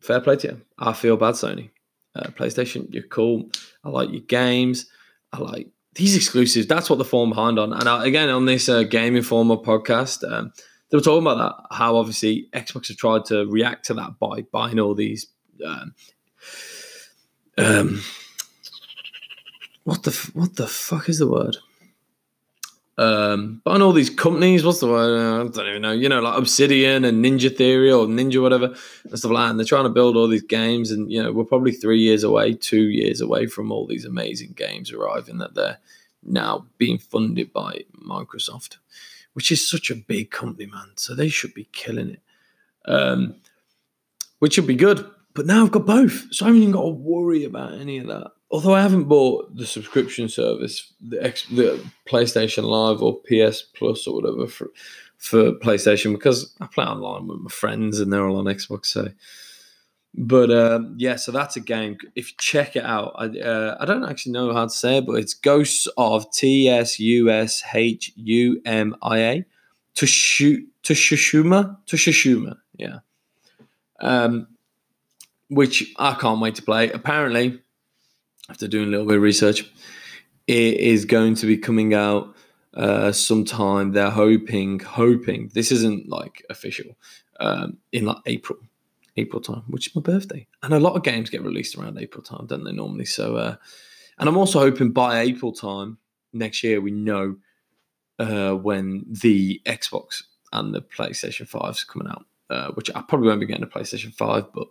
fair 0.00 0.20
play 0.20 0.36
to 0.36 0.48
you. 0.48 0.60
I 0.78 0.92
feel 0.92 1.16
bad, 1.16 1.34
Sony. 1.34 1.70
Uh, 2.14 2.28
PlayStation, 2.30 2.92
you're 2.92 3.04
cool. 3.04 3.50
I 3.84 3.90
like 3.90 4.10
your 4.10 4.22
games. 4.22 4.86
I 5.32 5.38
like 5.38 5.68
these 5.94 6.16
exclusives. 6.16 6.66
That's 6.66 6.90
what 6.90 6.98
the 6.98 7.04
form 7.04 7.30
behind 7.30 7.58
on. 7.58 7.72
And 7.72 7.88
I, 7.88 8.06
again, 8.06 8.28
on 8.30 8.46
this 8.46 8.68
uh, 8.68 8.82
Game 8.82 9.16
Informer 9.16 9.56
podcast, 9.56 10.30
um, 10.30 10.52
they 10.90 10.96
were 10.96 11.02
talking 11.02 11.26
about 11.26 11.38
that. 11.38 11.76
How 11.76 11.96
obviously 11.96 12.48
Xbox 12.52 12.88
have 12.88 12.96
tried 12.96 13.24
to 13.26 13.46
react 13.46 13.86
to 13.86 13.94
that 13.94 14.18
by 14.18 14.42
buying 14.52 14.80
all 14.80 14.94
these. 14.94 15.28
Um, 15.64 15.94
um, 17.56 18.02
what 19.84 20.02
the 20.02 20.30
what 20.34 20.56
the 20.56 20.66
fuck 20.66 21.08
is 21.08 21.18
the 21.18 21.28
word? 21.28 21.56
Um, 23.00 23.62
on 23.64 23.80
all 23.80 23.94
these 23.94 24.10
companies, 24.10 24.62
what's 24.62 24.80
the 24.80 24.86
word? 24.86 25.18
Uh, 25.18 25.40
I 25.40 25.48
don't 25.48 25.68
even 25.68 25.80
know. 25.80 25.92
You 25.92 26.10
know, 26.10 26.20
like 26.20 26.36
Obsidian 26.36 27.06
and 27.06 27.24
Ninja 27.24 27.54
Theory 27.56 27.90
or 27.90 28.04
Ninja 28.04 28.42
whatever 28.42 28.74
and 29.04 29.18
stuff 29.18 29.30
like 29.30 29.46
that. 29.46 29.50
And 29.52 29.58
they're 29.58 29.64
trying 29.64 29.84
to 29.84 29.88
build 29.88 30.18
all 30.18 30.28
these 30.28 30.42
games, 30.42 30.90
and 30.90 31.10
you 31.10 31.22
know, 31.22 31.32
we're 31.32 31.44
probably 31.44 31.72
three 31.72 31.98
years 31.98 32.24
away, 32.24 32.52
two 32.52 32.90
years 32.90 33.22
away 33.22 33.46
from 33.46 33.72
all 33.72 33.86
these 33.86 34.04
amazing 34.04 34.52
games 34.52 34.92
arriving 34.92 35.38
that 35.38 35.54
they're 35.54 35.78
now 36.22 36.66
being 36.76 36.98
funded 36.98 37.54
by 37.54 37.84
Microsoft, 38.06 38.76
which 39.32 39.50
is 39.50 39.66
such 39.66 39.90
a 39.90 39.94
big 39.94 40.30
company, 40.30 40.66
man. 40.66 40.90
So 40.96 41.14
they 41.14 41.30
should 41.30 41.54
be 41.54 41.70
killing 41.72 42.10
it, 42.10 42.20
um, 42.84 43.36
which 44.40 44.52
should 44.52 44.66
be 44.66 44.76
good. 44.76 45.10
But 45.32 45.46
now 45.46 45.64
I've 45.64 45.72
got 45.72 45.86
both, 45.86 46.34
so 46.34 46.44
I 46.44 46.48
haven't 46.48 46.64
even 46.64 46.74
got 46.74 46.82
to 46.82 46.90
worry 46.90 47.44
about 47.44 47.72
any 47.72 47.96
of 47.96 48.08
that 48.08 48.32
although 48.50 48.74
I 48.74 48.82
haven't 48.82 49.04
bought 49.04 49.54
the 49.54 49.66
subscription 49.66 50.28
service, 50.28 50.92
the, 51.00 51.22
X, 51.22 51.46
the 51.46 51.84
PlayStation 52.08 52.64
Live 52.64 53.02
or 53.02 53.20
PS 53.22 53.62
Plus 53.62 54.06
or 54.06 54.16
whatever 54.16 54.46
for 54.46 54.70
for 55.16 55.52
PlayStation 55.52 56.12
because 56.12 56.54
I 56.62 56.66
play 56.66 56.84
online 56.86 57.28
with 57.28 57.40
my 57.40 57.50
friends 57.50 58.00
and 58.00 58.10
they're 58.10 58.26
all 58.26 58.38
on 58.38 58.46
Xbox. 58.46 58.86
So, 58.86 59.10
but 60.14 60.50
uh, 60.50 60.80
yeah, 60.96 61.16
so 61.16 61.30
that's 61.30 61.56
a 61.56 61.60
game. 61.60 61.98
If 62.14 62.30
you 62.30 62.36
check 62.38 62.74
it 62.74 62.84
out, 62.84 63.12
I 63.16 63.26
uh, 63.26 63.76
I 63.78 63.84
don't 63.84 64.08
actually 64.08 64.32
know 64.32 64.52
how 64.52 64.64
to 64.64 64.70
say 64.70 64.98
it, 64.98 65.06
but 65.06 65.16
it's 65.16 65.34
Ghosts 65.34 65.86
of 65.96 66.30
T 66.32 66.68
S 66.68 66.98
U 66.98 67.30
S 67.30 67.62
H 67.72 68.12
U 68.16 68.60
M 68.64 68.96
I 69.02 69.18
A 69.18 69.44
to 69.96 70.06
shoot 70.06 70.66
to 70.84 70.94
Shishuma 70.94 71.76
to 71.86 72.54
yeah. 72.78 72.98
Um, 74.00 74.46
which 75.48 75.92
I 75.98 76.14
can't 76.14 76.40
wait 76.40 76.54
to 76.54 76.62
play. 76.62 76.90
Apparently, 76.90 77.60
after 78.50 78.66
doing 78.66 78.88
a 78.88 78.90
little 78.90 79.06
bit 79.06 79.16
of 79.16 79.22
research, 79.22 79.62
it 80.46 80.74
is 80.74 81.04
going 81.04 81.36
to 81.36 81.46
be 81.46 81.56
coming 81.56 81.94
out 81.94 82.34
uh, 82.74 83.12
sometime. 83.12 83.92
They're 83.92 84.10
hoping, 84.10 84.80
hoping 84.80 85.50
this 85.54 85.70
isn't 85.70 86.08
like 86.08 86.44
official 86.50 86.96
um, 87.38 87.78
in 87.92 88.04
like 88.04 88.18
April, 88.26 88.58
April 89.16 89.40
time, 89.40 89.62
which 89.68 89.86
is 89.86 89.94
my 89.94 90.02
birthday. 90.02 90.46
And 90.62 90.74
a 90.74 90.80
lot 90.80 90.96
of 90.96 91.04
games 91.04 91.30
get 91.30 91.42
released 91.42 91.76
around 91.76 91.98
April 91.98 92.22
time, 92.22 92.46
don't 92.46 92.64
they 92.64 92.72
normally? 92.72 93.04
So, 93.04 93.36
uh, 93.36 93.56
and 94.18 94.28
I'm 94.28 94.36
also 94.36 94.58
hoping 94.58 94.90
by 94.90 95.20
April 95.20 95.52
time 95.52 95.98
next 96.32 96.62
year 96.64 96.80
we 96.80 96.90
know 96.90 97.36
uh, 98.18 98.52
when 98.52 99.04
the 99.08 99.62
Xbox 99.64 100.24
and 100.52 100.74
the 100.74 100.82
PlayStation 100.82 101.46
5 101.46 101.70
is 101.70 101.84
coming 101.84 102.08
out, 102.08 102.26
uh, 102.50 102.72
which 102.72 102.90
I 102.94 103.02
probably 103.02 103.28
won't 103.28 103.40
be 103.40 103.46
getting 103.46 103.62
a 103.62 103.68
PlayStation 103.68 104.12
5, 104.12 104.52
but 104.52 104.66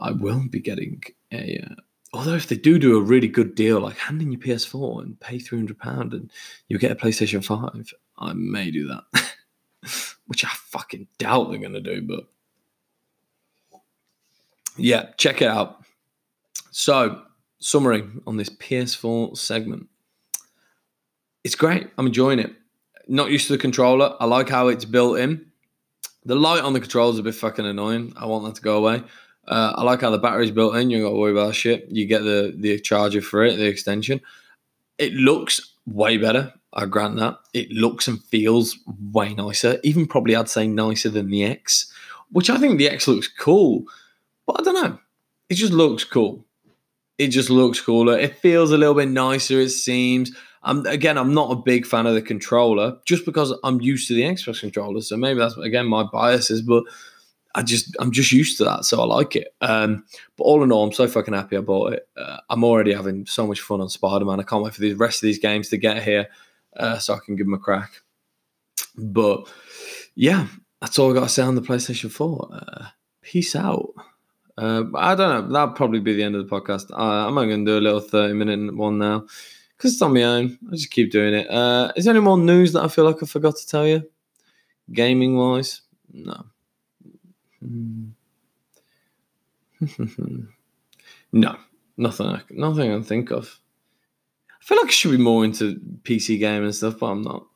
I 0.00 0.12
will 0.12 0.48
be 0.48 0.60
getting 0.60 1.02
a 1.32 1.64
uh, 1.70 1.74
although 2.12 2.34
if 2.34 2.48
they 2.48 2.56
do 2.56 2.78
do 2.78 2.98
a 2.98 3.02
really 3.02 3.28
good 3.28 3.54
deal, 3.54 3.80
like 3.80 3.96
hand 3.96 4.22
in 4.22 4.32
your 4.32 4.40
PS4 4.40 5.02
and 5.02 5.20
pay 5.20 5.38
three 5.38 5.58
hundred 5.58 5.78
pound 5.78 6.14
and 6.14 6.30
you 6.68 6.78
get 6.78 6.92
a 6.92 6.96
PlayStation 6.96 7.44
Five, 7.44 7.92
I 8.18 8.32
may 8.32 8.70
do 8.70 8.88
that, 8.88 9.34
which 10.26 10.44
I 10.44 10.48
fucking 10.48 11.08
doubt 11.18 11.50
they're 11.50 11.60
gonna 11.60 11.80
do. 11.80 12.02
But 12.02 12.24
yeah, 14.76 15.10
check 15.16 15.42
it 15.42 15.48
out. 15.48 15.84
So 16.70 17.22
summary 17.58 18.04
on 18.26 18.36
this 18.36 18.50
PS4 18.50 19.36
segment, 19.36 19.88
it's 21.44 21.56
great. 21.56 21.90
I'm 21.98 22.06
enjoying 22.06 22.38
it. 22.38 22.52
Not 23.08 23.30
used 23.30 23.46
to 23.46 23.54
the 23.54 23.58
controller. 23.58 24.14
I 24.20 24.26
like 24.26 24.48
how 24.48 24.68
it's 24.68 24.84
built 24.84 25.18
in. 25.18 25.46
The 26.24 26.36
light 26.36 26.62
on 26.62 26.74
the 26.74 26.80
controller 26.80 27.12
is 27.12 27.18
a 27.18 27.22
bit 27.22 27.34
fucking 27.34 27.64
annoying. 27.64 28.12
I 28.16 28.26
want 28.26 28.44
that 28.44 28.54
to 28.56 28.60
go 28.60 28.76
away. 28.76 29.02
Uh, 29.48 29.72
I 29.76 29.82
like 29.82 30.02
how 30.02 30.10
the 30.10 30.18
battery's 30.18 30.50
built 30.50 30.76
in. 30.76 30.90
You 30.90 30.98
don't 30.98 31.06
got 31.06 31.14
to 31.14 31.20
worry 31.20 31.32
about 31.32 31.54
shit. 31.54 31.86
You 31.90 32.06
get 32.06 32.22
the 32.22 32.54
the 32.56 32.78
charger 32.78 33.22
for 33.22 33.44
it, 33.44 33.56
the 33.56 33.66
extension. 33.66 34.20
It 34.98 35.14
looks 35.14 35.74
way 35.86 36.18
better. 36.18 36.52
I 36.74 36.84
grant 36.84 37.16
that. 37.16 37.38
It 37.54 37.70
looks 37.70 38.08
and 38.08 38.22
feels 38.24 38.78
way 39.12 39.34
nicer. 39.34 39.78
Even 39.82 40.06
probably 40.06 40.36
I'd 40.36 40.50
say 40.50 40.66
nicer 40.66 41.08
than 41.08 41.30
the 41.30 41.44
X, 41.44 41.90
which 42.30 42.50
I 42.50 42.58
think 42.58 42.78
the 42.78 42.90
X 42.90 43.08
looks 43.08 43.26
cool. 43.26 43.84
But 44.46 44.60
I 44.60 44.64
don't 44.64 44.82
know. 44.82 44.98
It 45.48 45.54
just 45.54 45.72
looks 45.72 46.04
cool. 46.04 46.44
It 47.16 47.28
just 47.28 47.48
looks 47.48 47.80
cooler. 47.80 48.18
It 48.18 48.36
feels 48.36 48.70
a 48.70 48.78
little 48.78 48.94
bit 48.94 49.08
nicer. 49.08 49.60
It 49.60 49.70
seems. 49.70 50.30
I'm 50.62 50.84
again. 50.86 51.16
I'm 51.16 51.32
not 51.32 51.52
a 51.52 51.56
big 51.56 51.86
fan 51.86 52.06
of 52.06 52.14
the 52.14 52.22
controller, 52.22 52.98
just 53.06 53.24
because 53.24 53.52
I'm 53.64 53.80
used 53.80 54.08
to 54.08 54.14
the 54.14 54.22
Xbox 54.22 54.60
controller. 54.60 55.00
So 55.00 55.16
maybe 55.16 55.38
that's 55.38 55.56
again 55.56 55.86
my 55.86 56.02
biases. 56.02 56.60
But 56.60 56.84
I 57.58 57.62
just 57.62 57.96
I'm 57.98 58.12
just 58.12 58.30
used 58.30 58.56
to 58.58 58.64
that, 58.64 58.84
so 58.84 59.00
I 59.00 59.04
like 59.04 59.34
it. 59.34 59.48
Um, 59.60 60.04
but 60.36 60.44
all 60.44 60.62
in 60.62 60.70
all, 60.70 60.84
I'm 60.84 60.92
so 60.92 61.08
fucking 61.08 61.34
happy 61.34 61.56
I 61.56 61.60
bought 61.60 61.94
it. 61.94 62.08
Uh, 62.16 62.36
I'm 62.48 62.62
already 62.62 62.92
having 62.92 63.26
so 63.26 63.48
much 63.48 63.62
fun 63.62 63.80
on 63.80 63.88
Spider 63.88 64.24
Man. 64.24 64.38
I 64.38 64.44
can't 64.44 64.62
wait 64.62 64.74
for 64.74 64.80
the 64.80 64.94
rest 64.94 65.16
of 65.16 65.22
these 65.26 65.40
games 65.40 65.68
to 65.70 65.76
get 65.76 66.00
here, 66.04 66.28
uh, 66.76 66.98
so 66.98 67.14
I 67.14 67.18
can 67.18 67.34
give 67.34 67.46
them 67.46 67.54
a 67.54 67.58
crack. 67.58 68.00
But 68.96 69.48
yeah, 70.14 70.46
that's 70.80 71.00
all 71.00 71.10
I 71.10 71.14
got 71.14 71.24
to 71.24 71.28
say 71.28 71.42
on 71.42 71.56
the 71.56 71.60
PlayStation 71.60 72.12
4. 72.12 72.48
Uh, 72.52 72.86
peace 73.22 73.56
out. 73.56 73.92
Uh, 74.56 74.84
I 74.94 75.16
don't 75.16 75.48
know. 75.48 75.52
That'll 75.52 75.74
probably 75.74 75.98
be 75.98 76.14
the 76.14 76.22
end 76.22 76.36
of 76.36 76.48
the 76.48 76.60
podcast. 76.60 76.86
I'm 76.96 77.36
only 77.36 77.48
going 77.48 77.66
to 77.66 77.72
do 77.72 77.78
a 77.78 77.80
little 77.80 78.00
30 78.00 78.34
minute 78.34 78.76
one 78.76 78.98
now 78.98 79.26
because 79.76 79.94
it's 79.94 80.02
on 80.02 80.14
my 80.14 80.22
own. 80.22 80.58
I 80.68 80.76
just 80.76 80.92
keep 80.92 81.10
doing 81.10 81.34
it. 81.34 81.50
Uh, 81.50 81.90
is 81.96 82.04
there 82.04 82.14
any 82.14 82.22
more 82.22 82.38
news 82.38 82.72
that 82.74 82.84
I 82.84 82.88
feel 82.88 83.04
like 83.04 83.20
I 83.20 83.26
forgot 83.26 83.56
to 83.56 83.66
tell 83.66 83.86
you? 83.86 84.08
Gaming 84.92 85.36
wise? 85.36 85.80
No. 86.12 86.44
Hmm. 87.64 88.08
no, 91.32 91.56
nothing. 91.96 92.26
I, 92.26 92.40
nothing 92.50 92.90
I 92.90 92.94
can 92.94 93.04
think 93.04 93.30
of. 93.30 93.58
I 94.60 94.64
feel 94.64 94.78
like 94.78 94.88
I 94.88 94.90
should 94.90 95.12
be 95.12 95.18
more 95.18 95.44
into 95.44 95.80
PC 96.02 96.38
game 96.38 96.64
and 96.64 96.74
stuff, 96.74 96.98
but 96.98 97.06
I'm 97.06 97.22
not. 97.22 97.46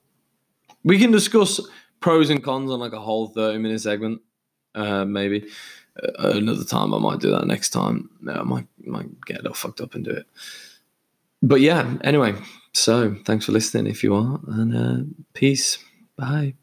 We 0.84 0.98
can 0.98 1.10
discuss 1.10 1.60
pros 2.00 2.30
and 2.30 2.42
cons 2.42 2.70
on 2.70 2.80
like 2.80 2.92
a 2.92 3.00
whole 3.00 3.28
thirty 3.28 3.58
minute 3.58 3.80
segment, 3.80 4.20
uh, 4.74 5.04
maybe. 5.04 5.48
Uh, 6.02 6.30
another 6.30 6.64
time 6.64 6.94
I 6.94 6.98
might 6.98 7.20
do 7.20 7.30
that 7.30 7.46
next 7.46 7.70
time. 7.70 8.10
No, 8.20 8.32
I 8.32 8.42
might 8.42 8.66
might 8.84 9.08
get 9.26 9.38
a 9.38 9.42
little 9.42 9.54
fucked 9.54 9.80
up 9.80 9.94
and 9.94 10.04
do 10.04 10.10
it. 10.10 10.26
But 11.42 11.60
yeah, 11.60 11.96
anyway. 12.02 12.34
So 12.74 13.16
thanks 13.26 13.44
for 13.44 13.52
listening 13.52 13.86
if 13.86 14.02
you 14.02 14.14
are, 14.14 14.40
and 14.46 14.76
uh, 14.76 15.04
peace. 15.34 15.78
Bye. 16.16 16.54